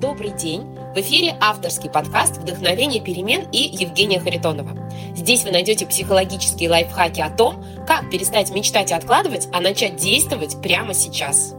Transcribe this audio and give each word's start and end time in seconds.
Добрый 0.00 0.30
день! 0.30 0.62
В 0.94 0.98
эфире 1.00 1.36
авторский 1.40 1.90
подкаст 1.90 2.36
«Вдохновение 2.36 3.02
перемен» 3.02 3.48
и 3.50 3.58
Евгения 3.58 4.20
Харитонова. 4.20 4.88
Здесь 5.16 5.42
вы 5.42 5.50
найдете 5.50 5.86
психологические 5.86 6.70
лайфхаки 6.70 7.20
о 7.20 7.30
том, 7.30 7.64
как 7.84 8.08
перестать 8.08 8.54
мечтать 8.54 8.92
и 8.92 8.94
откладывать, 8.94 9.48
а 9.52 9.60
начать 9.60 9.96
действовать 9.96 10.62
прямо 10.62 10.94
сейчас. 10.94 11.56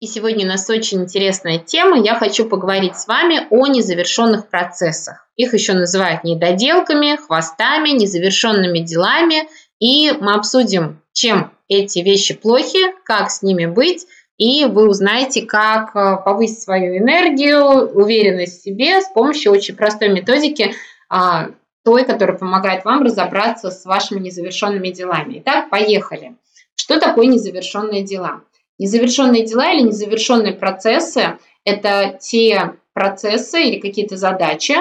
И 0.00 0.06
сегодня 0.06 0.46
у 0.46 0.48
нас 0.48 0.70
очень 0.70 1.02
интересная 1.02 1.58
тема. 1.58 2.02
Я 2.02 2.14
хочу 2.14 2.48
поговорить 2.48 2.96
с 2.96 3.06
вами 3.06 3.46
о 3.50 3.66
незавершенных 3.66 4.48
процессах. 4.48 5.28
Их 5.36 5.52
еще 5.52 5.74
называют 5.74 6.24
недоделками, 6.24 7.16
хвостами, 7.16 7.90
незавершенными 7.90 8.78
делами. 8.78 9.46
И 9.78 10.10
мы 10.10 10.32
обсудим, 10.32 11.02
чем 11.12 11.52
эти 11.68 11.98
вещи 11.98 12.32
плохи, 12.32 12.94
как 13.04 13.30
с 13.30 13.42
ними 13.42 13.66
быть– 13.66 14.06
и 14.36 14.64
вы 14.64 14.88
узнаете, 14.88 15.42
как 15.42 15.94
э, 15.94 16.16
повысить 16.24 16.62
свою 16.62 16.98
энергию, 16.98 17.88
уверенность 17.92 18.60
в 18.60 18.62
себе 18.62 19.00
с 19.00 19.08
помощью 19.08 19.52
очень 19.52 19.76
простой 19.76 20.08
методики, 20.08 20.74
а, 21.08 21.50
той, 21.84 22.04
которая 22.04 22.36
помогает 22.36 22.84
вам 22.84 23.02
разобраться 23.02 23.70
с 23.70 23.84
вашими 23.84 24.18
незавершенными 24.18 24.88
делами. 24.88 25.38
Итак, 25.38 25.70
поехали. 25.70 26.34
Что 26.74 26.98
такое 26.98 27.26
незавершенные 27.26 28.02
дела? 28.02 28.40
Незавершенные 28.78 29.44
дела 29.44 29.72
или 29.72 29.82
незавершенные 29.82 30.54
процессы– 30.54 31.38
это 31.64 32.18
те 32.20 32.74
процессы 32.92 33.62
или 33.62 33.80
какие-то 33.80 34.16
задачи, 34.16 34.74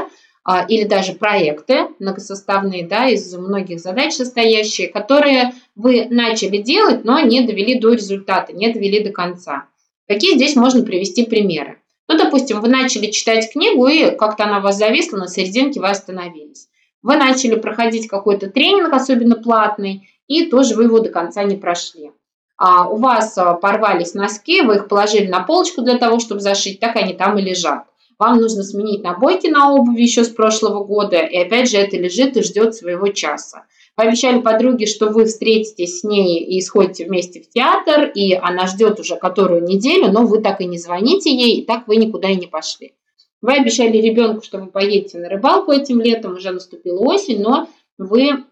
или 0.68 0.84
даже 0.84 1.14
проекты 1.14 1.88
многосоставные, 2.00 2.86
да, 2.86 3.08
из 3.08 3.34
многих 3.34 3.80
задач 3.80 4.14
состоящие, 4.14 4.90
которые 4.90 5.54
вы 5.76 6.08
начали 6.10 6.58
делать, 6.58 7.06
но 7.06 7.20
не 7.22 7.42
довели 7.42 7.80
до 7.80 7.94
результата, 7.94 8.52
не 8.52 8.74
довели 8.74 9.02
до 9.02 9.12
конца. 9.12 9.68
Какие 10.08 10.36
здесь 10.36 10.56
можно 10.56 10.84
привести 10.84 11.26
примеры? 11.26 11.80
Ну, 12.10 12.18
допустим, 12.18 12.60
вы 12.60 12.68
начали 12.68 13.09
читать 13.09 13.54
книгу, 13.54 13.88
и 13.88 14.12
как-то 14.12 14.44
она 14.44 14.59
у 14.59 14.62
вас 14.62 14.78
зависла, 14.78 15.17
на 15.17 15.28
серединке 15.28 15.80
вы 15.80 15.88
остановились. 15.88 16.67
Вы 17.02 17.16
начали 17.16 17.56
проходить 17.56 18.10
какой-то 18.10 18.50
тренинг, 18.50 18.92
особенно 18.92 19.36
платный, 19.36 20.10
и 20.28 20.48
тоже 20.48 20.76
вы 20.76 20.84
его 20.84 21.00
до 21.00 21.10
конца 21.10 21.44
не 21.44 21.56
прошли. 21.56 22.12
А 22.58 22.89
у 22.89 22.98
вас 22.98 23.38
а, 23.38 23.54
порвались 23.56 24.14
носки, 24.14 24.62
вы 24.62 24.76
их 24.76 24.88
положили 24.89 25.28
на 25.28 25.42
полочку 25.42 25.82
для 25.82 25.98
того, 25.98 26.20
чтобы 26.20 26.42
зашить, 26.42 26.80
так 26.80 26.95
они 26.98 27.14
там 27.14 27.38
и 27.38 27.42
лежат 27.42 27.86
вам 28.24 28.38
нужно 28.38 28.64
сменить 28.64 29.04
набойки 29.04 29.48
на 29.48 29.74
обуви 29.74 30.02
еще 30.02 30.24
с 30.24 30.30
прошлого 30.30 30.84
года, 30.86 31.18
и 31.18 31.38
опять 31.38 31.70
же 31.70 31.78
это 31.78 31.98
лежит 31.98 32.38
и 32.38 32.42
ждет 32.42 32.74
своего 32.74 33.10
часа. 33.10 33.66
Вы 33.98 34.06
обещали 34.06 34.40
подруге, 34.40 34.86
что 34.86 35.10
вы 35.10 35.26
встретитесь 35.26 36.00
с 36.00 36.04
ней 36.06 36.42
и 36.42 36.62
сходите 36.62 37.06
вместе 37.06 37.42
в 37.42 37.50
театр, 37.50 38.10
и 38.16 38.34
она 38.34 38.68
ждет 38.68 39.00
уже 39.00 39.18
которую 39.18 39.64
неделю, 39.64 40.10
но 40.12 40.26
вы 40.26 40.42
так 40.42 40.62
и 40.62 40.66
не 40.66 40.78
звоните 40.78 41.36
ей, 41.36 41.58
и 41.58 41.66
так 41.66 41.88
вы 41.88 41.98
никуда 41.98 42.30
и 42.30 42.38
не 42.38 42.48
пошли. 42.48 42.94
Вы 43.42 43.56
обещали 43.56 43.98
ребенку, 43.98 44.42
что 44.42 44.58
вы 44.60 44.68
поедете 44.68 45.18
на 45.18 45.28
рыбалку 45.28 45.74
этим 45.74 46.00
летом, 46.00 46.36
уже 46.36 46.52
наступила 46.52 47.00
осень, 47.00 47.42
но 47.42 47.68
вы 47.98 48.46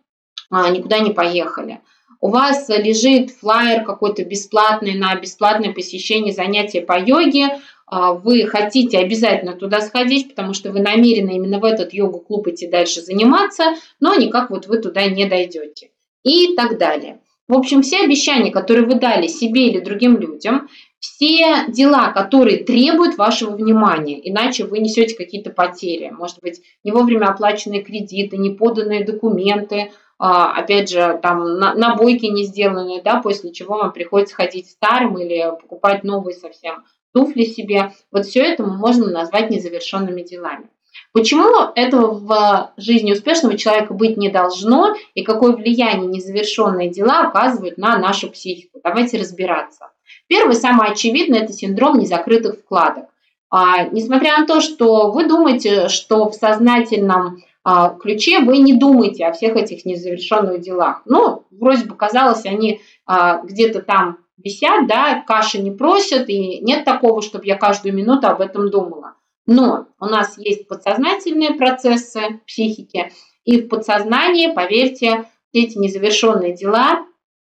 а, 0.50 0.70
никуда 0.70 1.00
не 1.00 1.12
поехали. 1.12 1.80
У 2.20 2.28
вас 2.28 2.68
лежит 2.68 3.32
флаер 3.32 3.86
какой-то 3.86 4.24
бесплатный 4.26 4.96
на 4.96 5.16
бесплатное 5.16 5.74
посещение 5.74 6.34
занятия 6.34 6.82
по 6.82 7.00
йоге, 7.00 7.58
вы 7.92 8.46
хотите 8.46 9.00
обязательно 9.00 9.54
туда 9.54 9.82
сходить, 9.82 10.30
потому 10.30 10.54
что 10.54 10.72
вы 10.72 10.80
намерены 10.80 11.36
именно 11.36 11.60
в 11.60 11.66
этот 11.66 11.94
йога-клуб 11.94 12.48
идти 12.48 12.68
дальше 12.68 13.02
заниматься, 13.02 13.76
но 14.00 14.16
никак 14.16 14.50
вот 14.50 14.68
вы 14.68 14.78
туда 14.78 15.06
не 15.08 15.26
дойдете. 15.26 15.92
И 16.24 16.56
так 16.56 16.78
далее. 16.78 17.20
В 17.48 17.58
общем, 17.58 17.82
все 17.82 18.00
обещания, 18.00 18.50
которые 18.50 18.86
вы 18.86 18.96
дали 18.96 19.28
себе 19.28 19.68
или 19.68 19.80
другим 19.80 20.18
людям, 20.18 20.70
все 21.00 21.66
дела, 21.68 22.12
которые 22.12 22.64
требуют 22.64 23.18
вашего 23.18 23.56
внимания, 23.58 24.22
иначе 24.24 24.64
вы 24.64 24.80
несете 24.80 25.18
какие-то 25.18 25.50
потери. 25.50 26.12
Может 26.12 26.40
быть, 26.42 26.62
не 26.86 26.94
вовремя 26.94 27.26
оплаченные 27.26 27.84
кредиты, 27.84 28.38
не 28.38 28.52
поданные 28.52 29.04
документы, 29.04 29.92
а, 30.18 30.54
опять 30.54 30.92
же, 30.92 31.20
там 31.22 31.58
набойки 31.58 32.28
не 32.28 32.46
сделанные, 32.46 33.02
да, 33.02 33.20
после 33.20 33.52
чего 33.52 33.80
вам 33.80 33.92
приходится 33.92 34.36
ходить 34.36 34.70
старым 34.70 35.18
или 35.18 35.52
покупать 35.60 36.06
новые 36.06 36.36
совсем 36.36 36.86
туфли 37.14 37.44
себе. 37.44 37.94
Вот 38.12 38.26
все 38.26 38.42
это 38.42 38.64
мы 38.64 38.78
можем 38.78 39.12
назвать 39.12 39.50
незавершенными 39.50 40.22
делами. 40.22 40.70
Почему 41.14 41.72
этого 41.76 42.14
в 42.14 42.74
жизни 42.78 43.12
успешного 43.12 43.58
человека 43.58 43.94
быть 43.94 44.18
не 44.18 44.30
должно 44.30 44.96
и 45.14 45.24
какое 45.24 45.54
влияние 45.54 46.08
незавершенные 46.08 46.90
дела 46.90 47.28
оказывают 47.28 47.78
на 47.78 47.98
нашу 47.98 48.30
психику? 48.30 48.80
Давайте 48.84 49.20
разбираться. 49.20 49.92
Первый, 50.28 50.56
самый 50.56 50.90
очевидный, 50.90 51.40
это 51.40 51.54
синдром 51.54 52.00
незакрытых 52.00 52.60
вкладок. 52.60 53.06
А, 53.50 53.84
несмотря 53.86 54.40
на 54.40 54.48
то, 54.48 54.62
что 54.62 55.12
вы 55.12 55.28
думаете, 55.28 55.90
что 55.90 56.30
в 56.30 56.34
сознательном 56.34 57.44
а, 57.64 57.90
ключе 57.90 58.40
вы 58.40 58.60
не 58.60 58.74
думаете 58.74 59.26
о 59.26 59.34
всех 59.34 59.56
этих 59.56 59.86
незавершенных 59.86 60.62
делах. 60.62 61.02
Ну, 61.06 61.44
вроде 61.52 61.86
бы 61.86 61.96
казалось, 61.96 62.46
они 62.46 62.82
а, 63.06 63.42
где-то 63.44 63.82
там 63.82 64.20
висят, 64.44 64.88
да, 64.88 65.24
каши 65.26 65.62
не 65.62 65.72
просят, 65.72 66.30
и 66.30 66.60
нет 66.62 66.86
такого, 66.86 67.22
чтобы 67.22 67.46
я 67.46 67.56
каждую 67.56 67.96
минуту 67.96 68.28
об 68.28 68.42
этом 68.42 68.70
думала. 68.70 69.16
Но 69.46 69.88
у 70.00 70.06
нас 70.06 70.38
есть 70.38 70.68
подсознательные 70.68 71.54
процессы 71.54 72.40
психики, 72.46 73.12
и 73.44 73.62
в 73.62 73.70
подсознании, 73.70 74.54
поверьте, 74.54 75.26
эти 75.54 75.78
незавершенные 75.78 76.54
дела, 76.56 77.06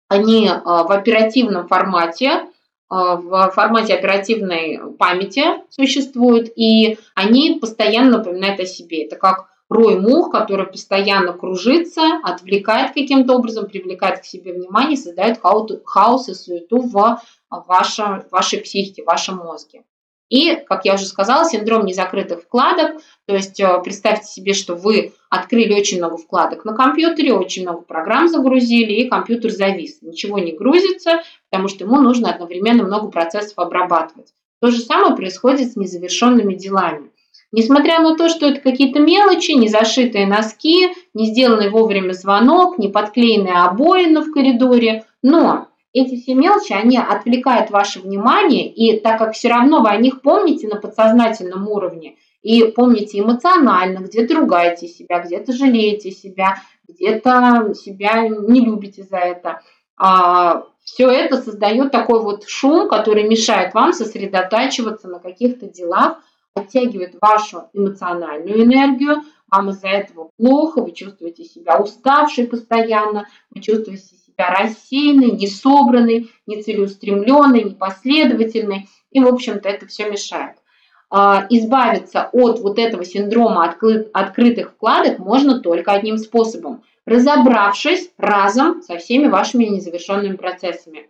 они 0.07 0.50
а, 0.50 0.84
в 0.84 0.91
оперативном 0.91 1.68
формате, 1.68 2.47
а, 2.90 3.16
в 3.16 3.51
формате 3.51 3.94
оперативной 3.94 4.80
памяти 4.97 5.44
существуют, 5.69 6.50
и 6.56 6.97
они 7.16 7.59
постоянно 7.59 8.18
напоминают 8.18 8.59
о 8.59 8.66
себе. 8.66 9.06
Это 9.06 9.16
как 9.16 9.47
рой 9.72 9.98
мух, 9.98 10.32
который 10.32 10.68
постоянно 10.68 11.32
кружится, 11.32 12.02
отвлекает 12.24 12.94
каким-то 12.94 13.36
образом, 13.36 13.68
привлекает 13.68 14.20
к 14.20 14.26
себе 14.26 14.52
внимание, 14.52 14.98
создает 14.98 15.40
хаос 15.42 16.28
и 16.28 16.34
суету 16.34 16.82
в 16.82 17.22
вашем, 17.50 18.24
вашей 18.31 18.60
психике, 18.60 19.04
в 19.04 19.06
вашем 19.06 19.38
мозге. 19.38 19.84
И, 20.30 20.56
как 20.56 20.86
я 20.86 20.96
уже 20.96 21.06
сказала, 21.06 21.46
синдром 21.46 21.86
незакрытых 21.86 22.44
вкладок, 22.44 23.02
то 23.26 23.36
есть 23.36 23.60
э, 23.60 23.81
представьте 23.84 24.28
себе, 24.28 24.54
что 24.54 24.76
вы 24.76 25.14
открыли 25.30 25.74
очень 25.74 25.98
много 25.98 26.16
вкладок 26.16 26.64
на 26.64 26.74
компьютере, 26.74 27.34
очень 27.34 27.64
много 27.64 27.81
программ 27.81 28.30
загрузили, 28.30 28.94
и 28.94 29.10
компьютер 29.10 29.52
завис. 29.52 30.02
Ничего 30.02 30.40
не 30.40 30.54
грузится, 30.54 31.22
потому 31.50 31.68
что 31.68 31.84
ему 31.84 32.00
нужно 32.00 32.31
одновременно 32.31 32.84
много 32.84 33.10
процессов 33.10 33.58
обрабатывать. 33.58 34.34
То 34.62 34.72
же 34.72 34.80
самое 34.80 35.16
происходит 35.16 35.74
с 35.74 35.76
незавершенными 35.76 36.54
делами. 36.54 37.11
Несмотря 37.51 38.00
на 38.00 38.16
то, 38.16 38.29
что 38.29 38.47
это 38.47 38.62
какие-то 38.62 39.00
мелочи, 39.00 39.51
не 39.51 39.67
зашитые 39.67 40.25
носки, 40.25 40.89
не 41.13 41.25
сделанный 41.28 41.69
вовремя 41.69 42.13
звонок, 42.13 42.78
не 42.78 42.88
подклеенные 42.88 43.56
обоины 43.56 44.22
в 44.22 44.31
коридоре, 44.31 45.03
но 45.22 45.67
эти 45.94 46.22
все 46.22 46.34
мелочи, 46.34 46.72
они 46.72 46.97
отвлекают 46.97 47.69
ваше 47.69 48.00
внимание, 48.00 48.72
и 48.72 48.97
так 49.00 49.19
как 49.19 49.34
все 49.34 49.50
равно 49.50 49.81
вы 49.81 49.89
о 49.89 49.97
них 49.97 50.22
помните 50.22 50.69
на 50.69 50.78
подсознательном 50.78 51.67
уровне, 51.67 52.16
и 52.41 52.63
помните 52.63 53.19
эмоционально, 53.19 54.00
где-то 54.00 54.35
ругаете 54.35 54.88
себя, 54.88 55.19
где-то 55.19 55.51
жалеете 55.51 56.12
себя, 56.12 56.56
где-то 56.88 57.73
себя 57.75 58.28
не 58.28 58.62
любите 58.62 59.03
за 59.03 59.18
это, 59.18 59.62
а, 59.97 60.63
все 60.83 61.09
это 61.09 61.38
создает 61.38 61.91
такой 61.91 62.22
вот 62.22 62.47
шум, 62.47 62.88
который 62.88 63.23
мешает 63.23 63.73
вам 63.73 63.94
сосредотачиваться 63.94 65.07
на 65.07 65.19
каких-то 65.19 65.68
делах, 65.68 66.18
оттягивает 66.56 67.16
вашу 67.22 67.69
эмоциональную 67.73 68.63
энергию, 68.63 69.23
вам 69.50 69.69
из-за 69.69 69.88
этого 69.88 70.29
плохо, 70.38 70.81
вы 70.81 70.91
чувствуете 70.91 71.44
себя 71.44 71.78
уставшей 71.78 72.47
постоянно, 72.47 73.28
вы 73.50 73.62
чувствуете 73.62 74.03
себя 74.03 74.50
рассеянной, 74.50 75.31
несобранной, 75.31 76.31
нецелеустремленной, 76.47 77.63
непоследовательной, 77.63 78.88
и, 79.12 79.19
в 79.19 79.27
общем-то, 79.27 79.68
это 79.68 79.88
все 79.88 80.09
мешает. 80.09 80.57
А, 81.09 81.45
избавиться 81.50 82.30
от 82.31 82.59
вот 82.59 82.80
этого 82.80 83.04
синдрома 83.04 83.75
открытых 84.13 84.71
вкладок 84.71 85.19
можно 85.19 85.59
только 85.59 85.92
одним 85.92 86.18
способом– 86.18 86.83
разобравшись 87.06 88.12
разом 88.18 88.81
со 88.81 88.97
всеми 88.97 89.27
вашими 89.27 89.65
незавершенными 89.65 90.36
процессами. 90.36 91.09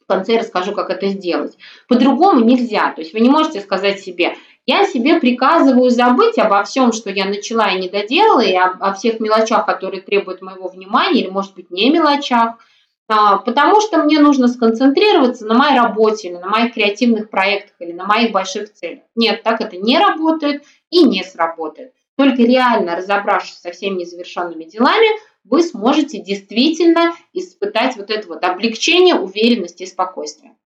В 0.00 0.06
конце 0.06 0.38
расскажу, 0.38 0.72
как 0.72 0.90
это 0.90 1.08
сделать. 1.08 1.56
По-другому 1.86 2.44
нельзя. 2.44 2.92
То 2.92 3.02
есть 3.02 3.12
вы 3.12 3.20
не 3.20 3.28
можете 3.28 3.60
сказать 3.60 4.00
себе, 4.00 4.36
я 4.68 4.84
себе 4.84 5.18
приказываю 5.18 5.88
забыть 5.88 6.36
обо 6.36 6.62
всем, 6.62 6.92
что 6.92 7.08
я 7.08 7.24
начала 7.24 7.70
и 7.70 7.80
не 7.80 7.88
доделала, 7.88 8.42
и 8.42 8.54
о, 8.54 8.66
о 8.80 8.92
всех 8.92 9.18
мелочах, 9.18 9.64
которые 9.64 10.02
требуют 10.02 10.42
моего 10.42 10.68
внимания, 10.68 11.22
или, 11.22 11.30
может 11.30 11.54
быть, 11.54 11.70
не 11.70 11.88
мелочах, 11.88 12.58
а, 13.08 13.38
потому 13.38 13.80
что 13.80 13.96
мне 13.96 14.20
нужно 14.20 14.46
сконцентрироваться 14.46 15.46
на 15.46 15.54
моей 15.54 15.78
работе, 15.80 16.28
или 16.28 16.36
на 16.36 16.48
моих 16.48 16.74
креативных 16.74 17.30
проектах, 17.30 17.76
или 17.78 17.92
на 17.92 18.04
моих 18.04 18.30
больших 18.30 18.70
целях. 18.74 19.04
Нет, 19.16 19.42
так 19.42 19.62
это 19.62 19.78
не 19.78 19.98
работает 19.98 20.64
и 20.90 21.02
не 21.02 21.24
сработает. 21.24 21.94
Только 22.18 22.42
реально 22.42 22.94
разобравшись 22.94 23.56
со 23.56 23.70
всеми 23.70 24.00
незавершенными 24.00 24.64
делами, 24.64 25.08
вы 25.44 25.62
сможете 25.62 26.20
действительно 26.20 27.14
испытать 27.32 27.96
вот 27.96 28.10
это 28.10 28.28
вот 28.28 28.44
облегчение, 28.44 29.14
уверенность 29.14 29.80
и 29.80 29.86
спокойствие. 29.86 30.58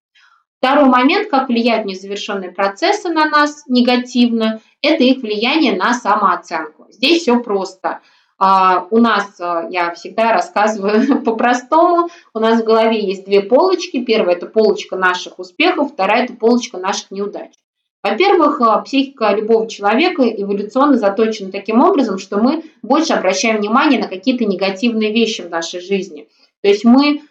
Второй 0.62 0.85
момент, 0.85 1.29
как 1.29 1.49
влияют 1.49 1.87
незавершенные 1.87 2.53
процессы 2.53 3.09
на 3.09 3.25
нас 3.29 3.64
негативно, 3.67 4.61
это 4.81 5.03
их 5.03 5.20
влияние 5.20 5.75
на 5.75 5.93
самооценку. 5.93 6.87
Здесь 6.88 7.23
все 7.23 7.41
просто. 7.41 7.99
А, 8.38 8.87
у 8.93 8.99
нас, 8.99 9.41
а, 9.41 9.67
я 9.69 9.93
всегда 9.93 10.32
рассказываю 10.32 11.20
по-простому, 11.25 12.11
у 12.32 12.38
нас 12.38 12.62
в 12.62 12.64
голове 12.64 13.05
есть 13.05 13.25
две 13.25 13.41
полочки. 13.41 14.05
Первая– 14.05 14.37
это 14.37 14.47
полочка 14.47 14.94
наших 14.94 15.41
успехов, 15.41 15.91
вторая– 15.91 16.23
это 16.26 16.35
полочка 16.35 16.79
наших 16.79 17.11
неудач. 17.11 17.50
Во-первых, 18.05 18.61
а, 18.61 18.82
психика 18.82 19.35
любого 19.35 19.69
человека 19.69 20.23
эволюционно 20.23 20.97
заточена 20.97 21.50
таким 21.50 21.82
образом, 21.82 22.20
что 22.20 22.38
мы 22.38 22.62
больше 22.82 23.14
обращаем 23.14 23.56
внимание 23.56 24.00
на 24.00 24.06
какие-то 24.06 24.44
негативные 24.44 25.12
вещи 25.12 25.41
в 25.41 25.50
нашей 25.50 25.81
жизни. 25.81 26.29
То 26.61 26.69
есть 26.69 26.85
мы 26.85 27.23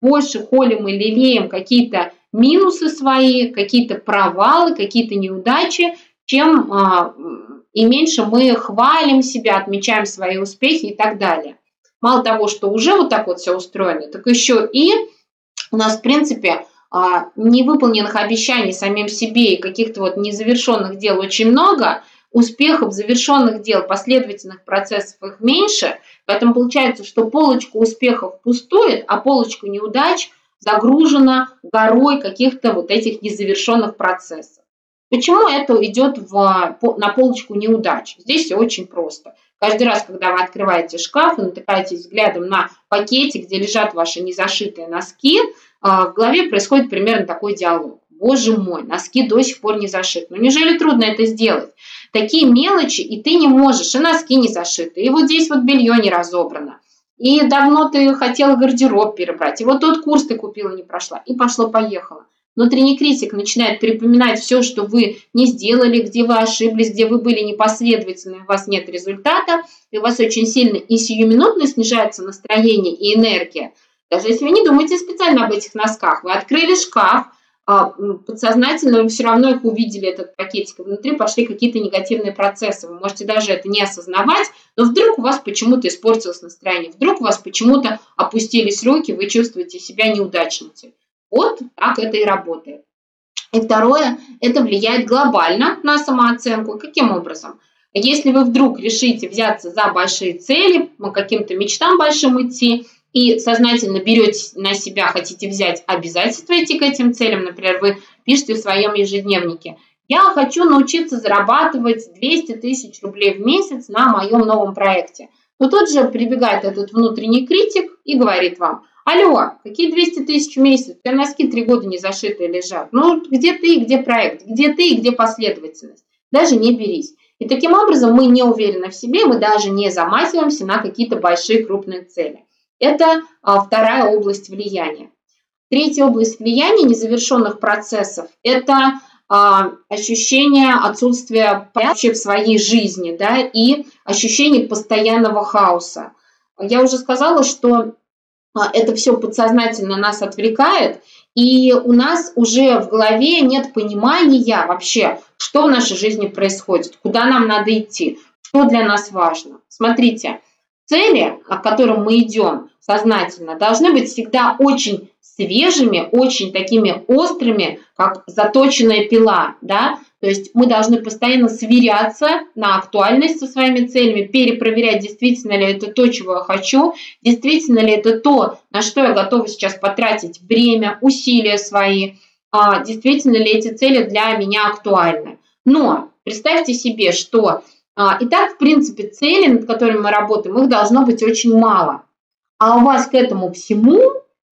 больше 0.00 0.44
холим 0.44 0.88
и 0.88 0.98
лелеем 0.98 1.48
какие-то 1.48 2.10
минусы 2.36 2.88
свои, 2.88 3.50
какие-то 3.50 3.96
провалы, 3.96 4.74
какие-то 4.74 5.14
неудачи, 5.14 5.96
чем 6.26 6.70
и 7.72 7.84
меньше 7.84 8.24
мы 8.24 8.54
хвалим 8.56 9.22
себя, 9.22 9.58
отмечаем 9.58 10.06
свои 10.06 10.38
успехи 10.38 10.86
и 10.86 10.94
так 10.94 11.18
далее. 11.18 11.58
Мало 12.00 12.22
того, 12.22 12.48
что 12.48 12.70
уже 12.70 12.94
вот 12.94 13.10
так 13.10 13.26
вот 13.26 13.38
все 13.38 13.56
устроено, 13.56 14.08
так 14.08 14.26
еще 14.26 14.68
и 14.72 14.92
у 15.70 15.76
нас, 15.76 15.98
в 15.98 16.02
принципе, 16.02 16.66
а, 16.90 17.30
невыполненных 17.36 18.16
обещаний 18.16 18.72
самим 18.72 19.08
себе 19.08 19.54
и 19.54 19.60
каких-то 19.60 20.00
вот 20.00 20.16
незавершенных 20.16 20.98
дел 20.98 21.18
очень 21.18 21.50
много, 21.50 22.02
успехов, 22.32 22.92
завершенных 22.92 23.62
дел, 23.62 23.82
последовательных 23.82 24.64
процессов 24.64 25.16
их 25.22 25.40
меньше, 25.40 25.98
поэтому 26.26 26.54
получается, 26.54 27.04
что 27.04 27.28
полочка 27.28 27.76
успехов 27.76 28.40
пустует, 28.42 29.04
а 29.08 29.18
полочка 29.18 29.68
неудач 29.68 30.30
загружена 30.66 31.50
горой 31.62 32.20
каких-то 32.20 32.72
вот 32.72 32.90
этих 32.90 33.22
незавершенных 33.22 33.96
процессов. 33.96 34.64
Почему 35.08 35.48
это 35.48 35.74
идет 35.84 36.18
в, 36.18 36.76
на 36.98 37.08
полочку 37.10 37.54
неудач? 37.54 38.16
Здесь 38.18 38.46
все 38.46 38.56
очень 38.56 38.88
просто. 38.88 39.36
Каждый 39.60 39.84
раз, 39.84 40.02
когда 40.04 40.32
вы 40.32 40.42
открываете 40.42 40.98
шкаф 40.98 41.38
и 41.38 41.42
натыкаетесь 41.42 42.00
взглядом 42.00 42.48
на 42.48 42.68
пакете, 42.88 43.38
где 43.38 43.58
лежат 43.58 43.94
ваши 43.94 44.20
незашитые 44.20 44.88
носки, 44.88 45.40
а, 45.80 46.08
в 46.08 46.14
голове 46.14 46.48
происходит 46.48 46.90
примерно 46.90 47.26
такой 47.26 47.54
диалог. 47.54 48.00
Боже 48.10 48.56
мой, 48.56 48.82
носки 48.82 49.28
до 49.28 49.40
сих 49.42 49.60
пор 49.60 49.78
не 49.78 49.86
зашиты. 49.86 50.26
Ну 50.30 50.36
неужели 50.38 50.76
трудно 50.78 51.04
это 51.04 51.24
сделать? 51.26 51.70
Такие 52.12 52.46
мелочи, 52.46 53.02
и 53.02 53.22
ты 53.22 53.34
не 53.34 53.46
можешь, 53.46 53.94
и 53.94 53.98
носки 53.98 54.34
не 54.34 54.48
зашиты, 54.48 55.00
и 55.00 55.10
вот 55.10 55.26
здесь 55.26 55.48
вот 55.48 55.60
белье 55.60 55.94
не 56.02 56.10
разобрано. 56.10 56.80
И 57.18 57.42
давно 57.46 57.88
ты 57.88 58.14
хотела 58.14 58.56
гардероб 58.56 59.16
перебрать, 59.16 59.60
и 59.60 59.64
вот 59.64 59.80
тот 59.80 60.02
курс 60.02 60.24
ты 60.24 60.36
купила, 60.36 60.74
не 60.74 60.82
прошла, 60.82 61.22
и 61.24 61.34
пошло-поехало. 61.34 62.26
Внутренний 62.56 62.96
критик 62.96 63.32
начинает 63.34 63.80
припоминать 63.80 64.40
все, 64.40 64.62
что 64.62 64.84
вы 64.84 65.18
не 65.34 65.46
сделали, 65.46 66.00
где 66.00 66.24
вы 66.24 66.38
ошиблись, 66.38 66.90
где 66.90 67.06
вы 67.06 67.18
были 67.18 67.40
непоследовательны, 67.40 68.42
у 68.42 68.46
вас 68.46 68.66
нет 68.66 68.88
результата, 68.88 69.62
и 69.90 69.98
у 69.98 70.02
вас 70.02 70.18
очень 70.20 70.46
сильно 70.46 70.76
и 70.76 70.96
сиюминутно 70.96 71.66
снижается 71.66 72.22
настроение 72.22 72.94
и 72.94 73.14
энергия. 73.14 73.74
Даже 74.10 74.28
если 74.28 74.44
вы 74.44 74.52
не 74.52 74.64
думаете 74.64 74.96
специально 74.96 75.46
об 75.46 75.52
этих 75.52 75.74
носках, 75.74 76.24
вы 76.24 76.32
открыли 76.32 76.74
шкаф, 76.74 77.26
подсознательно 77.66 79.02
вы 79.02 79.08
все 79.08 79.24
равно 79.24 79.50
их 79.50 79.64
увидели, 79.64 80.06
этот 80.08 80.36
пакетик, 80.36 80.78
и 80.78 80.82
внутри 80.82 81.16
пошли 81.16 81.44
какие-то 81.44 81.80
негативные 81.80 82.32
процессы. 82.32 82.86
Вы 82.86 83.00
можете 83.00 83.24
даже 83.24 83.52
это 83.52 83.68
не 83.68 83.82
осознавать, 83.82 84.46
но 84.76 84.84
вдруг 84.84 85.18
у 85.18 85.22
вас 85.22 85.40
почему-то 85.40 85.88
испортилось 85.88 86.42
настроение, 86.42 86.92
вдруг 86.92 87.20
у 87.20 87.24
вас 87.24 87.38
почему-то 87.38 87.98
опустились 88.16 88.84
руки, 88.84 89.12
вы 89.12 89.26
чувствуете 89.26 89.80
себя 89.80 90.12
неудачницей. 90.12 90.94
Вот 91.30 91.58
так 91.74 91.98
это 91.98 92.16
и 92.16 92.24
работает. 92.24 92.82
И 93.52 93.60
второе, 93.60 94.18
это 94.40 94.62
влияет 94.62 95.06
глобально 95.06 95.78
на 95.82 95.98
самооценку. 95.98 96.78
Каким 96.78 97.10
образом? 97.10 97.58
Если 97.92 98.30
вы 98.30 98.44
вдруг 98.44 98.78
решите 98.78 99.28
взяться 99.28 99.70
за 99.70 99.88
большие 99.88 100.34
цели, 100.34 100.90
по 100.98 101.10
каким-то 101.10 101.54
мечтам 101.54 101.98
большим 101.98 102.46
идти, 102.46 102.86
и 103.16 103.38
сознательно 103.38 104.00
берете 104.00 104.50
на 104.56 104.74
себя, 104.74 105.06
хотите 105.06 105.48
взять 105.48 105.82
обязательства 105.86 106.52
идти 106.52 106.78
к 106.78 106.82
этим 106.82 107.14
целям, 107.14 107.44
например, 107.44 107.78
вы 107.80 107.96
пишете 108.24 108.52
в 108.52 108.58
своем 108.58 108.92
ежедневнике, 108.92 109.78
я 110.06 110.20
хочу 110.34 110.64
научиться 110.64 111.16
зарабатывать 111.16 112.12
200 112.14 112.56
тысяч 112.56 113.02
рублей 113.02 113.32
в 113.32 113.40
месяц 113.40 113.88
на 113.88 114.10
моем 114.10 114.40
новом 114.40 114.74
проекте. 114.74 115.30
Но 115.58 115.70
тут 115.70 115.90
же 115.90 116.04
прибегает 116.04 116.64
этот 116.64 116.92
внутренний 116.92 117.46
критик 117.46 117.90
и 118.04 118.18
говорит 118.18 118.58
вам– 118.58 118.82
Алло, 119.06 119.52
какие 119.62 119.92
200 119.92 120.24
тысяч 120.24 120.56
в 120.56 120.60
месяц? 120.60 120.96
У 120.96 121.00
тебя 121.00 121.14
носки 121.14 121.46
три 121.46 121.64
года 121.64 121.86
не 121.86 121.96
зашитые 121.96 122.48
лежат. 122.48 122.88
Ну, 122.90 123.22
где 123.30 123.52
ты 123.52 123.76
где 123.76 123.98
проект? 123.98 124.44
Где 124.44 124.74
ты 124.74 124.96
где 124.96 125.12
последовательность? 125.12 126.04
Даже 126.32 126.56
не 126.56 126.76
берись. 126.76 127.14
И 127.38 127.46
таким 127.46 127.72
образом 127.74 128.14
мы 128.14 128.26
не 128.26 128.42
уверены 128.42 128.90
в 128.90 128.96
себе, 128.96 129.24
мы 129.26 129.38
даже 129.38 129.70
не 129.70 129.90
замахиваемся 129.90 130.66
на 130.66 130.78
какие-то 130.78 131.14
большие 131.16 131.64
крупные 131.64 132.02
цели. 132.02 132.45
Это 132.78 133.22
а, 133.42 133.60
вторая 133.60 134.16
область 134.16 134.48
влияния. 134.48 135.10
Третья 135.70 136.04
область 136.04 136.38
влияния 136.38 136.84
незавершенных 136.84 137.58
процессов– 137.58 138.28
это 138.42 139.00
а, 139.28 139.72
ощущение 139.88 140.74
отсутствия 140.74 141.70
вообще 141.74 142.12
в 142.12 142.16
своей 142.16 142.58
жизни 142.58 143.16
да, 143.16 143.38
и 143.40 143.86
ощущение 144.04 144.68
постоянного 144.68 145.44
хаоса. 145.44 146.12
Я 146.58 146.82
уже 146.82 146.98
сказала, 146.98 147.42
что 147.42 147.94
а, 148.54 148.70
это 148.72 148.94
все 148.94 149.16
подсознательно 149.16 149.96
нас 149.96 150.22
отвлекает, 150.22 151.02
и 151.34 151.72
у 151.72 151.92
нас 151.92 152.32
уже 152.36 152.78
в 152.78 152.88
голове 152.88 153.40
нет 153.40 153.74
понимания 153.74 154.64
вообще, 154.66 155.20
что 155.36 155.62
в 155.62 155.70
нашей 155.70 155.96
жизни 155.96 156.28
происходит, 156.28 156.96
куда 157.02 157.24
нам 157.26 157.48
надо 157.48 157.76
идти, 157.76 158.18
что 158.42 158.64
для 158.64 158.84
нас 158.84 159.10
важно. 159.10 159.60
Смотрите, 159.68 160.40
цели, 160.86 161.38
к 161.44 161.62
которым 161.62 162.04
мы 162.04 162.18
идем 162.20 162.70
сознательно, 162.80 163.56
должны 163.56 163.92
быть 163.92 164.08
всегда 164.08 164.56
очень 164.58 165.10
свежими, 165.20 166.08
очень 166.12 166.52
такими 166.52 167.04
острыми, 167.08 167.80
как 167.96 168.22
заточенная 168.26 169.06
пила, 169.06 169.56
да, 169.60 169.98
то 170.20 170.28
есть 170.28 170.50
мы 170.54 170.66
должны 170.66 171.02
постоянно 171.02 171.48
сверяться 171.48 172.40
на 172.54 172.78
актуальность 172.78 173.38
со 173.38 173.46
своими 173.46 173.86
целями, 173.86 174.26
перепроверять, 174.26 175.02
действительно 175.02 175.52
ли 175.52 175.66
это 175.66 175.92
то, 175.92 176.06
чего 176.08 176.36
я 176.36 176.40
хочу, 176.40 176.94
действительно 177.22 177.80
ли 177.80 177.92
это 177.92 178.18
то, 178.18 178.58
на 178.70 178.80
что 178.80 179.02
я 179.02 179.12
готова 179.12 179.46
сейчас 179.46 179.74
потратить 179.74 180.40
время, 180.40 180.98
усилия 181.02 181.58
свои, 181.58 182.14
а 182.50 182.82
действительно 182.82 183.36
ли 183.36 183.50
эти 183.50 183.74
цели 183.74 184.04
для 184.04 184.36
меня 184.36 184.68
актуальны. 184.68 185.38
Но 185.66 186.10
представьте 186.24 186.72
себе, 186.72 187.12
что 187.12 187.62
и 188.20 188.26
так, 188.26 188.52
в 188.52 188.58
принципе, 188.58 189.08
цели, 189.08 189.46
над 189.46 189.66
которыми 189.66 190.00
мы 190.00 190.10
работаем, 190.10 190.58
их 190.58 190.68
должно 190.68 191.04
быть 191.04 191.22
очень 191.22 191.58
мало. 191.58 192.02
А 192.58 192.76
у 192.76 192.80
вас 192.80 193.06
к 193.06 193.14
этому 193.14 193.52
всему, 193.52 194.00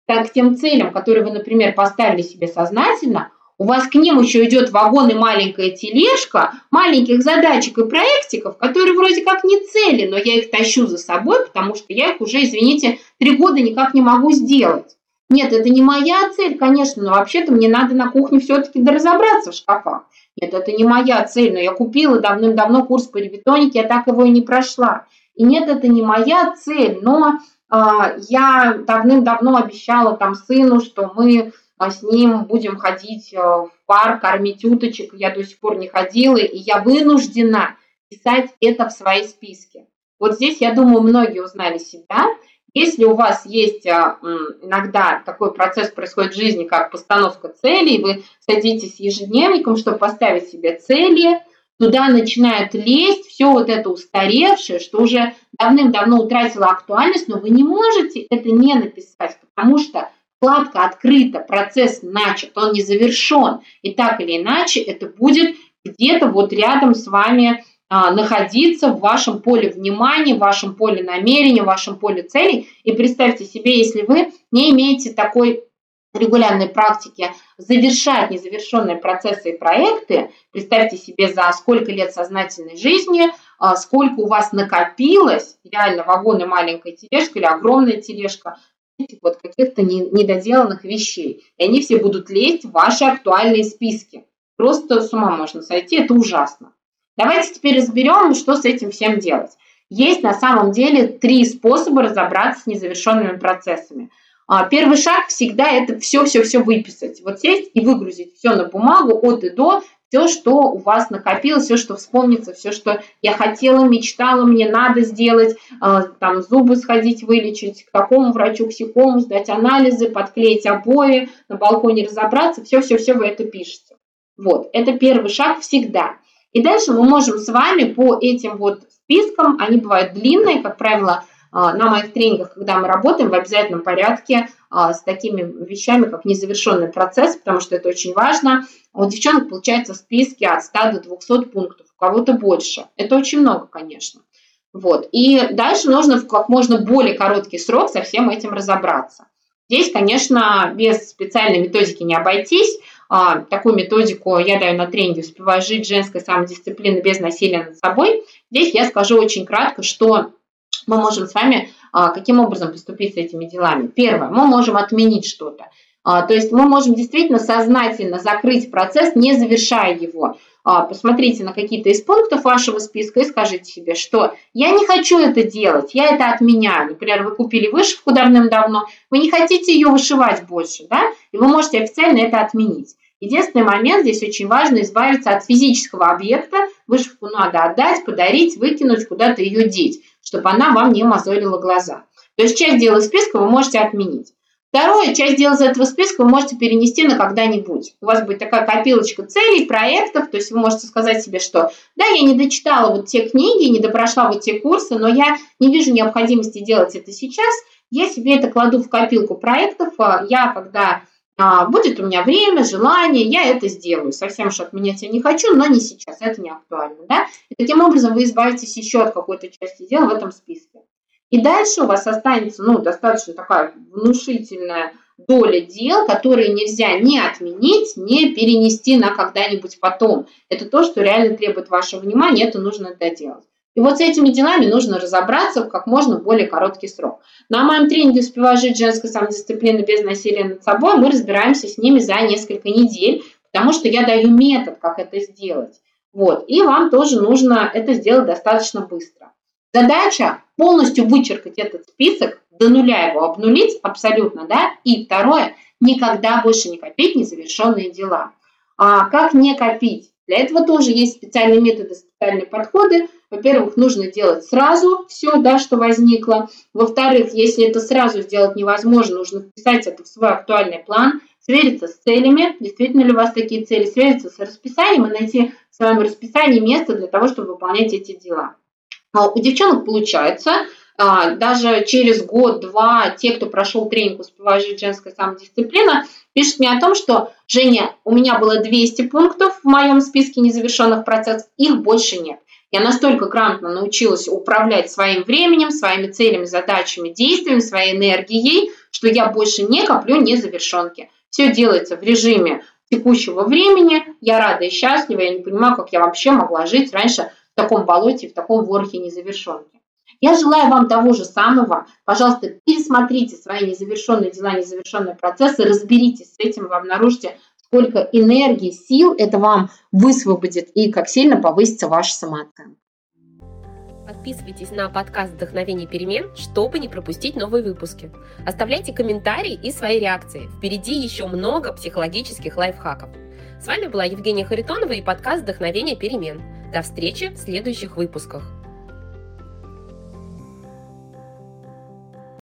так 0.06 0.30
к 0.30 0.32
тем 0.32 0.56
целям, 0.56 0.92
которые 0.92 1.25
вы, 1.25 1.32
например, 1.32 1.75
поставили 1.75 2.22
себе 2.22 2.46
сознательно, 2.46 3.32
у 3.58 3.64
вас 3.64 3.87
к 3.87 3.94
ним 3.94 4.20
еще 4.20 4.44
идет 4.44 4.70
вагон 4.70 5.08
и 5.08 5.14
маленькая 5.14 5.70
тележка 5.70 6.52
маленьких 6.70 7.22
задачек 7.22 7.78
и 7.78 7.88
проектиков, 7.88 8.56
которые 8.58 8.94
вроде 8.94 9.22
как 9.22 9.44
не 9.44 9.61
цели, 9.61 10.08
но 10.08 10.16
я 10.16 10.38
их 10.38 10.50
тащу 10.50 10.87
за 10.87 10.99
собой, 10.99 11.46
потому 11.46 11.75
что 11.75 11.87
я 11.92 12.12
их 12.12 12.20
уже, 12.20 12.42
извините, 12.42 12.99
три 13.18 13.37
года 13.37 13.61
никак 13.61 13.94
не 13.94 14.00
могу 14.00 14.32
сделать. 14.32 14.96
Нет, 15.31 15.52
это 15.52 15.69
не 15.71 15.83
моя 15.83 16.31
цель, 16.31 16.59
конечно, 16.59 17.02
но 17.02 17.12
вообще-то 17.12 17.52
мне 17.52 17.69
надо 17.69 17.95
на 17.95 18.11
кухне 18.11 18.38
все-таки 18.38 18.85
разобраться 18.85 19.50
в 19.50 19.55
шкафах. 19.55 20.05
Нет, 20.41 20.52
это 20.52 20.73
не 20.73 20.85
моя 20.85 21.25
цель, 21.25 21.52
но 21.52 21.59
я 21.59 21.73
купила 21.73 22.21
давным-давно 22.21 22.85
курс 22.85 23.07
по 23.07 23.19
ревитонике, 23.19 23.81
я 23.81 23.88
так 23.88 24.07
его 24.07 24.25
и 24.25 24.31
не 24.31 24.43
прошла. 24.43 25.07
И 25.35 25.45
нет, 25.45 25.69
это 25.69 25.88
не 25.88 26.02
моя 26.02 26.55
цель, 26.55 26.99
но 27.00 27.38
э, 27.71 27.79
я 28.29 28.79
давным-давно 28.87 29.57
обещала 29.57 30.17
там 30.17 30.35
сыну, 30.35 30.81
что 30.81 31.11
мы 31.14 31.52
а 31.83 31.91
с 31.91 32.00
ним 32.00 32.45
будем 32.45 32.76
ходить 32.76 33.35
э, 33.35 33.38
в 33.38 33.73
парк, 33.87 34.21
кормить 34.21 34.64
уточек. 34.64 35.14
Я 35.14 35.35
до 35.35 35.43
сих 35.43 35.59
пор 35.59 35.76
не 35.79 35.88
ходила, 35.88 36.37
и 36.37 36.57
я 36.57 36.81
вынуждена 36.81 37.76
писать 38.09 38.50
это 38.61 38.88
в 38.88 38.93
свои 38.93 39.25
списки. 39.25 39.88
Вот 40.21 40.35
здесь, 40.35 40.61
я 40.61 40.73
думаю, 40.75 41.02
многие 41.02 41.43
узнали 41.43 41.79
себя. 41.79 42.29
Если 42.75 43.05
у 43.05 43.14
вас 43.14 43.45
есть 43.45 43.87
а, 43.87 44.19
иногда 44.62 45.23
такой 45.25 45.52
процесс 45.52 45.91
происходит 45.91 46.33
в 46.33 46.37
жизни, 46.37 46.64
как 46.64 46.91
постановка 46.91 47.49
целей, 47.49 48.02
вы 48.02 48.25
садитесь 48.41 48.99
ежедневником, 48.99 49.76
чтобы 49.76 49.99
поставить 49.99 50.49
себе 50.49 50.79
цели, 50.79 51.41
туда 51.79 52.09
начинает 52.09 52.75
лезть 52.75 53.26
все 53.26 53.50
вот 53.50 53.69
это 53.69 53.91
устаревшее, 53.91 54.79
что 54.79 55.02
уже 55.02 55.35
давным-давно 55.59 56.23
утратило 56.23 56.67
актуальность, 56.67 57.29
но 57.29 57.38
вы 57.38 57.50
не 57.50 57.62
можете 57.62 58.21
это 58.31 58.49
не 58.49 58.75
написать, 58.75 59.38
потому 59.41 59.79
что 59.79 60.11
вкладка 60.37 60.85
открыта, 60.85 61.41
процесс 61.41 62.00
начат, 62.02 62.57
он 62.57 62.73
не 62.73 62.83
завершен. 62.83 63.61
И 63.83 63.93
так 63.93 64.21
или 64.21 64.41
иначе 64.41 64.81
это 64.81 65.07
будет 65.07 65.57
где-то 65.85 66.29
вот 66.29 66.52
рядом 66.52 66.95
с 66.95 67.07
вами 67.07 67.64
находиться 68.11 68.88
в 68.88 69.00
вашем 69.00 69.42
поле 69.42 69.68
внимания, 69.68 70.34
в 70.34 70.38
вашем 70.38 70.75
поле 70.75 71.02
намерений, 71.02 71.61
в 71.61 71.66
вашем 71.66 71.99
поле 71.99 72.22
целей. 72.22 72.68
И 72.84 72.92
представьте 72.92 73.44
себе, 73.44 73.78
если 73.78 74.02
вы 74.02 74.32
не 74.50 74.70
имеете 74.70 75.12
такой 75.12 75.64
регулярной 76.14 76.68
практике 76.68 77.32
завершать 77.56 78.30
незавершенные 78.30 78.96
процессы 78.96 79.50
и 79.50 79.58
проекты. 79.58 80.30
Представьте 80.52 80.96
себе, 80.96 81.32
за 81.32 81.50
сколько 81.52 81.90
лет 81.90 82.12
сознательной 82.12 82.76
жизни, 82.76 83.30
а, 83.58 83.76
сколько 83.76 84.20
у 84.20 84.26
вас 84.26 84.52
накопилось, 84.52 85.56
реально 85.70 86.04
вагон 86.04 86.42
и 86.42 86.44
маленькая 86.44 86.92
тележка 86.92 87.38
или 87.38 87.46
огромная 87.46 88.00
тележка, 88.00 88.58
вот 89.20 89.38
каких-то 89.38 89.82
недоделанных 89.82 90.84
вещей. 90.84 91.44
И 91.56 91.64
они 91.64 91.80
все 91.80 91.99
будут 91.99 92.30
лезть 92.30 92.64
в 92.64 92.72
ваши 92.72 93.04
актуальные 93.04 93.64
списки. 93.64 94.26
Просто 94.56 95.00
с 95.00 95.12
ума 95.12 95.30
можно 95.37 95.62
сойти, 95.62 95.96
это 95.96 96.14
ужасно. 96.14 96.72
Давайте 97.16 97.54
теперь 97.54 97.78
разберем, 97.78 98.35
что 98.35 98.57
с 98.57 98.64
этим 98.64 98.90
всем 98.90 99.19
делать. 99.19 99.50
Есть 99.90 100.23
на 100.23 100.33
самом 100.33 100.73
деле 100.73 101.07
три 101.07 101.45
способа 101.45 102.02
разобраться 102.02 102.62
с 102.62 102.66
незавершенными 102.66 103.38
процессами– 103.38 104.11
а, 104.54 104.66
первый 104.66 104.99
шаг 104.99 105.28
всегда 105.28 105.71
это 105.71 105.99
все-все-все 105.99 106.59
выписать. 106.59 107.23
Вот 107.25 107.40
сесть 107.40 107.71
и 107.75 107.81
выгрузить 107.81 108.35
все 108.35 108.54
на 108.54 108.69
бумагу 108.69 109.19
от 109.23 109.45
и 109.45 109.49
до, 109.49 109.83
все, 110.09 110.28
что 110.28 110.57
у 110.57 110.76
вас 110.76 111.09
накопилось, 111.09 111.64
все, 111.64 111.78
что 111.78 111.97
вспомнится, 111.97 112.52
все, 112.52 112.71
что 112.71 113.00
я 113.23 113.33
хотела, 113.33 113.85
мечтала, 113.87 114.45
мне 114.45 114.69
надо 114.69 115.00
сделать, 115.02 115.57
а, 115.81 116.02
там 116.02 116.42
зубы 116.42 116.76
сходить, 116.76 117.23
вылечить, 117.23 117.85
к 117.85 117.90
такому 117.92 118.33
врачу, 118.33 118.69
к 118.69 118.73
сякому, 118.73 119.21
сдать 119.21 119.49
анализы, 119.49 120.11
подклеить 120.11 120.66
обои, 120.66 121.31
на 121.49 121.57
балконе 121.57 122.07
разобраться, 122.07 122.62
все-все-все 122.62 123.14
вы 123.14 123.28
это 123.28 123.45
пишете. 123.45 123.97
Вот, 124.37 124.69
это 124.75 124.99
первый 124.99 125.31
шаг 125.31 125.61
всегда. 125.61 126.16
И 126.52 126.62
дальше 126.62 126.92
мы 126.92 127.04
можем 127.04 127.38
с 127.38 127.49
вами 127.49 127.92
по 127.92 128.18
этим 128.21 128.56
вот 128.56 128.82
спискам, 128.90 129.56
они 129.61 129.78
бывают 129.78 130.12
длинные, 130.12 130.62
как 130.62 130.76
правило, 130.76 131.25
а, 131.54 131.75
на 131.75 131.90
моих 131.90 132.14
тренингах, 132.14 132.54
когда 132.54 132.78
мы 132.78 132.88
работаем 132.88 133.28
в 133.28 133.35
обязательном 133.35 133.82
порядке 133.82 134.49
а, 134.71 134.94
с 134.94 135.02
такими 135.02 135.42
вещами, 135.42 136.06
как 136.06 136.25
незавершенный 136.25 136.88
процесс, 136.88 137.37
потому 137.37 137.61
что 137.61 137.76
это 137.76 137.90
очень 137.90 138.14
важно. 138.14 138.66
У 138.94 139.04
девчонок 139.04 139.50
получается 139.50 139.92
в 139.92 139.97
списке 139.97 140.47
от 140.47 140.64
100 140.64 140.92
до 140.92 141.00
200 141.00 141.44
пунктов, 141.50 141.87
у 141.94 141.99
кого-то 141.99 142.32
больше. 142.32 142.87
Это 142.97 143.16
очень 143.16 143.40
много, 143.40 143.66
конечно. 143.66 144.23
Вот. 144.73 145.06
И 145.12 145.49
дальше 145.50 145.90
нужно 145.90 146.16
в 146.16 146.26
как 146.26 146.49
можно 146.49 146.78
более 146.78 147.14
короткий 147.14 147.59
срок 147.59 147.90
со 147.90 148.00
всем 148.00 148.30
этим 148.30 148.54
разобраться. 148.54 149.26
Здесь, 149.68 149.92
конечно, 149.92 150.73
без 150.75 151.11
специальной 151.11 151.61
методики 151.61 152.02
не 152.02 152.14
обойтись. 152.14 152.78
А, 153.14 153.40
такую 153.40 153.75
методику 153.75 154.38
я 154.38 154.59
даю 154.59 154.75
на 154.75 154.87
тренинге 154.87 155.21
«Успевай 155.21 155.61
жить. 155.61 155.87
Женская 155.87 156.21
самодисциплина 156.21 156.99
без 157.02 157.21
насилия 157.21 157.64
над 157.64 157.76
собой». 157.76 158.23
Здесь 158.50 158.73
я 158.73 158.87
скажу 158.87 159.19
очень 159.19 159.45
кратко, 159.45 159.83
что 159.83 160.31
мы 160.87 160.97
можем 160.97 161.26
с 161.26 161.35
вами 161.35 161.69
а, 161.92 162.09
каким 162.09 162.40
образом 162.40 162.73
поступить 162.73 163.12
с 163.12 163.16
этими 163.19 163.45
делами? 163.45 163.88
Первое, 163.88 164.31
мы 164.31 164.47
можем 164.47 164.78
отменить 164.78 165.26
что-то. 165.26 165.66
А, 166.02 166.23
то 166.23 166.33
есть 166.33 166.52
мы 166.52 166.62
можем 166.62 166.95
действительно 166.95 167.38
сознательно 167.38 168.19
закрыть 168.19 168.71
процесс, 168.71 169.14
не 169.14 169.35
завершая 169.35 169.95
его. 169.95 170.38
Посмотрите 170.64 171.42
на 171.42 171.52
какие-то 171.52 171.90
из 171.90 172.00
пунктов 172.02 172.45
вашего 172.45 172.78
списка 172.78 173.21
и 173.21 173.25
скажите 173.25 173.64
себе, 173.64 173.95
что 173.95 174.37
я 174.54 174.71
не 174.71 174.87
хочу 174.87 175.19
это 175.19 175.42
делать, 175.42 175.92
я 175.92 176.14
это 176.14 176.31
отменяю. 176.31 176.90
Например, 176.90 177.25
вы 177.25 177.35
купили 177.35 177.66
вышивку 177.66 178.12
давным-давно, 178.12 178.87
вы 179.11 179.19
не 179.19 179.28
хотите 179.28 179.75
ее 179.75 179.88
вышивать 179.88 180.47
больше, 180.47 180.87
да, 180.88 181.02
и 181.33 181.37
вы 181.37 181.49
можете 181.49 181.81
официально 181.81 182.21
это 182.21 182.40
отменить. 182.40 182.95
Единственный 183.23 183.64
момент 183.64 184.02
здесь 184.02 184.23
очень 184.23 184.49
важно 184.49 184.83
избавиться 184.83 185.31
от 185.31 185.45
физического 185.45 186.11
объекта. 186.11 186.59
Вышивку 186.87 187.29
надо 187.29 187.64
отдать, 187.64 188.05
подарить, 188.05 188.57
выкинуть, 188.57 189.09
куда-то 189.09 189.41
ее 189.41 189.69
деть 189.69 190.02
чтобы 190.23 190.49
она 190.50 190.73
вам 190.73 190.93
не 190.93 191.05
мозолила 191.05 191.59
глаза. 191.59 192.05
То 192.37 192.45
есть 192.45 192.57
часть 192.57 192.79
дела 192.79 193.00
списка 193.00 193.38
вы 193.38 193.50
можете 193.50 193.79
отменить. 193.81 194.33
Второе, 194.71 195.14
часть 195.14 195.37
дела 195.37 195.52
из 195.55 195.61
этого 195.61 195.85
списка 195.85 196.23
вы 196.23 196.31
можете 196.31 196.57
перенести 196.57 197.07
на 197.07 197.17
когда-нибудь. 197.17 197.95
У 198.00 198.07
вас 198.07 198.25
будет 198.25 198.38
такая 198.38 198.64
копилочка 198.64 199.26
целей, 199.26 199.67
проектов, 199.67 200.31
то 200.31 200.38
есть 200.38 200.50
вы 200.50 200.59
можете 200.59 200.87
сказать 200.87 201.23
себе, 201.23 201.41
что 201.41 201.71
да, 201.95 202.07
я 202.07 202.23
не 202.23 202.35
дочитала 202.35 202.95
вот 202.95 203.07
те 203.07 203.29
книги, 203.29 203.69
не 203.69 203.81
допрошла 203.81 204.29
вот 204.29 204.41
те 204.41 204.61
курсы, 204.61 204.99
но 204.99 205.09
я 205.09 205.37
не 205.59 205.71
вижу 205.71 205.93
необходимости 205.93 206.64
делать 206.64 206.95
это 206.95 207.12
сейчас, 207.12 207.55
я 207.91 208.09
себе 208.09 208.37
это 208.37 208.49
кладу 208.49 208.83
в 208.83 208.88
копилку 208.88 209.35
проектов, 209.35 209.93
а 209.99 210.25
я 210.26 210.49
когда 210.55 211.02
будет 211.38 211.98
у 211.98 212.06
меня 212.06 212.22
время, 212.22 212.64
желание, 212.64 213.24
я 213.24 213.48
это 213.48 213.68
сделаю. 213.68 214.12
Совсем 214.12 214.48
уж 214.48 214.60
отменять 214.60 215.02
я 215.02 215.08
не 215.08 215.20
хочу, 215.20 215.54
но 215.54 215.66
не 215.66 215.80
сейчас, 215.80 216.18
это 216.20 216.40
не 216.40 216.50
актуально. 216.50 217.06
Да? 217.08 217.26
И 217.48 217.54
таким 217.54 217.80
образом 217.80 218.14
вы 218.14 218.24
избавитесь 218.24 218.76
еще 218.76 219.02
от 219.02 219.14
какой-то 219.14 219.48
части 219.48 219.86
дел 219.88 220.06
в 220.06 220.12
этом 220.12 220.30
списке. 220.30 220.80
И 221.30 221.40
дальше 221.40 221.82
у 221.82 221.86
вас 221.86 222.06
останется 222.06 222.62
ну, 222.62 222.78
достаточно 222.78 223.32
такая 223.32 223.72
внушительная 223.90 224.92
доля 225.16 225.60
дел, 225.60 226.06
которые 226.06 226.52
нельзя 226.52 226.98
не 226.98 227.18
отменить, 227.18 227.96
не 227.96 228.34
перенести 228.34 228.96
на 228.96 229.14
когда-нибудь 229.14 229.80
потом. 229.80 230.26
Это 230.48 230.66
то, 230.66 230.82
что 230.82 231.02
реально 231.02 231.36
требует 231.36 231.70
вашего 231.70 232.00
внимания, 232.00 232.44
это 232.44 232.60
нужно 232.60 232.94
доделать. 232.94 233.44
И 233.75 233.81
вот 233.81 233.99
с 233.99 234.00
этими 234.00 234.29
делами 234.29 234.67
нужно 234.67 234.99
разобраться 234.99 235.64
в 235.64 235.69
как 235.69 235.87
можно 235.87 236.19
более 236.19 236.47
короткий 236.47 236.88
срок. 236.88 237.21
На 237.49 237.64
моем 237.64 237.88
тренинге 237.88 238.21
«Успевай 238.21 238.57
жить 238.57 238.76
женской 238.76 239.09
самодисциплины 239.09 239.83
без 239.83 240.02
насилия 240.02 240.45
над 240.45 240.62
собой» 240.62 240.97
мы 240.97 241.11
разбираемся 241.11 241.69
с 241.69 241.79
ними 241.79 241.99
за 241.99 242.21
несколько 242.21 242.69
недель, 242.69 243.25
потому 243.50 243.73
что 243.73 243.88
я 243.88 244.05
даю 244.05 244.31
метод, 244.31 244.79
как 244.81 244.99
это 244.99 245.21
сделать. 245.21 245.81
Вот. 246.12 246.45
И 246.49 246.61
вам 246.61 246.91
тоже 246.91 247.21
нужно 247.21 247.71
это 247.73 247.95
сделать 247.95 248.26
достаточно 248.26 248.83
быстро. 248.83 249.33
Задача 249.73 250.43
полностью 250.57 251.07
вычеркать 251.07 251.55
этот 251.57 251.88
список, 251.88 252.43
до 252.50 252.69
нуля 252.69 253.09
его 253.09 253.25
обнулить 253.25 253.79
абсолютно, 253.83 254.47
да. 254.47 254.73
И 254.85 255.07
второе, 255.07 255.57
никогда 255.81 256.43
больше 256.43 256.69
не 256.69 256.76
копить 256.76 257.17
незавершенные 257.17 257.91
дела. 257.91 258.33
А 258.76 259.09
как 259.09 259.33
не 259.33 259.57
копить? 259.57 260.11
Для 260.26 260.38
этого 260.38 260.67
тоже 260.67 260.91
есть 260.91 261.17
специальные 261.17 261.61
методы, 261.61 261.95
специальные 261.95 262.47
подходы. 262.47 263.09
Во-первых, 263.32 263.78
нужно 263.78 264.12
делать 264.12 264.44
сразу 264.44 265.06
все, 265.08 265.36
да, 265.36 265.58
что 265.58 265.78
возникло. 265.78 266.50
Во-вторых, 266.74 267.32
если 267.32 267.66
это 267.66 267.80
сразу 267.80 268.20
сделать 268.20 268.56
невозможно, 268.56 269.16
нужно 269.16 269.40
вписать 269.40 269.86
это 269.86 270.04
в 270.04 270.06
свой 270.06 270.28
актуальный 270.28 270.80
план, 270.80 271.22
свериться 271.40 271.88
с 271.88 271.94
целями, 271.94 272.54
действительно 272.60 273.00
ли 273.00 273.12
у 273.12 273.16
вас 273.16 273.32
такие 273.32 273.64
цели, 273.64 273.86
свериться 273.86 274.28
с 274.28 274.38
расписанием 274.38 275.06
и 275.06 275.18
найти 275.18 275.52
в 275.70 275.74
своем 275.74 275.98
расписании 276.00 276.60
место 276.60 276.94
для 276.94 277.06
того, 277.06 277.26
чтобы 277.26 277.52
выполнять 277.52 277.94
эти 277.94 278.14
дела. 278.14 278.56
А 279.14 279.28
у 279.28 279.40
девчонок 279.40 279.86
получается, 279.86 280.52
а, 280.98 281.30
даже 281.30 281.86
через 281.86 282.22
год-два 282.22 283.14
те, 283.16 283.32
кто 283.32 283.46
прошел 283.46 283.88
тренинг 283.88 284.20
«Успевая 284.20 284.60
жить 284.60 284.80
женская 284.80 285.14
самодисциплина», 285.14 286.04
пишут 286.34 286.58
мне 286.58 286.70
о 286.70 286.78
том, 286.78 286.94
что 286.94 287.32
«Женя, 287.46 287.96
у 288.04 288.14
меня 288.14 288.38
было 288.38 288.58
200 288.58 289.08
пунктов 289.08 289.60
в 289.62 289.64
моем 289.64 290.02
списке 290.02 290.42
незавершенных 290.42 291.06
процессов, 291.06 291.48
их 291.56 291.78
больше 291.78 292.18
нет». 292.18 292.38
Я 292.73 292.81
настолько 292.81 293.26
грамотно 293.26 293.69
научилась 293.69 294.26
управлять 294.26 294.91
своим 294.91 295.25
временем, 295.25 295.71
своими 295.71 296.11
целями, 296.11 296.47
задачами, 296.47 297.11
действиями, 297.11 297.61
своей 297.61 297.95
энергией, 297.95 298.73
что 298.91 299.09
я 299.09 299.26
больше 299.26 299.62
не 299.62 299.87
коплю 299.87 300.23
незавершенки. 300.23 301.11
Все 301.29 301.52
делается 301.52 301.97
в 301.99 302.02
режиме 302.02 302.64
текущего 302.91 303.43
времени. 303.43 304.02
Я 304.23 304.38
рада 304.38 304.64
и 304.64 304.71
счастлива. 304.71 305.21
Я 305.21 305.35
не 305.35 305.43
понимаю, 305.43 305.76
как 305.76 305.93
я 305.93 306.00
вообще 306.00 306.31
могла 306.31 306.64
жить 306.64 306.95
раньше 306.95 307.31
в 307.52 307.57
таком 307.57 307.85
болоте, 307.85 308.29
в 308.29 308.33
таком 308.33 308.64
ворохе 308.64 308.99
незавершенки. 308.99 309.83
Я 310.23 310.35
желаю 310.35 310.71
вам 310.71 310.88
того 310.88 311.12
же 311.12 311.26
самого. 311.26 311.87
Пожалуйста, 312.05 312.49
пересмотрите 312.64 313.37
свои 313.37 313.67
незавершенные 313.67 314.31
дела, 314.31 314.52
незавершенные 314.52 315.17
процессы, 315.17 315.64
разберитесь 315.64 316.35
с 316.35 316.38
этим, 316.38 316.69
вы 316.69 316.76
обнаружите, 316.76 317.37
сколько 317.73 318.00
энергии, 318.12 318.71
сил 318.71 319.14
это 319.17 319.38
вам 319.38 319.71
высвободит 319.93 320.69
и 320.75 320.93
как 320.93 321.09
сильно 321.09 321.41
повысится 321.41 321.88
ваша 321.88 322.12
самооценка. 322.12 322.76
Подписывайтесь 324.07 324.71
на 324.73 324.91
подкаст 324.91 325.33
«Вдохновение 325.33 325.87
перемен», 325.87 326.31
чтобы 326.37 326.79
не 326.79 326.88
пропустить 326.88 327.35
новые 327.35 327.64
выпуски. 327.64 328.11
Оставляйте 328.47 328.93
комментарии 328.93 329.55
и 329.55 329.71
свои 329.71 329.99
реакции. 329.99 330.49
Впереди 330.59 330.95
еще 330.95 331.26
много 331.26 331.73
психологических 331.73 332.59
лайфхаков. 332.59 333.09
С 333.59 333.67
вами 333.67 333.87
была 333.87 334.05
Евгения 334.05 334.45
Харитонова 334.45 334.93
и 334.93 335.00
подкаст 335.00 335.45
«Вдохновение 335.45 335.97
перемен». 335.97 336.43
До 336.75 336.83
встречи 336.83 337.29
в 337.29 337.38
следующих 337.38 337.97
выпусках. 337.97 338.62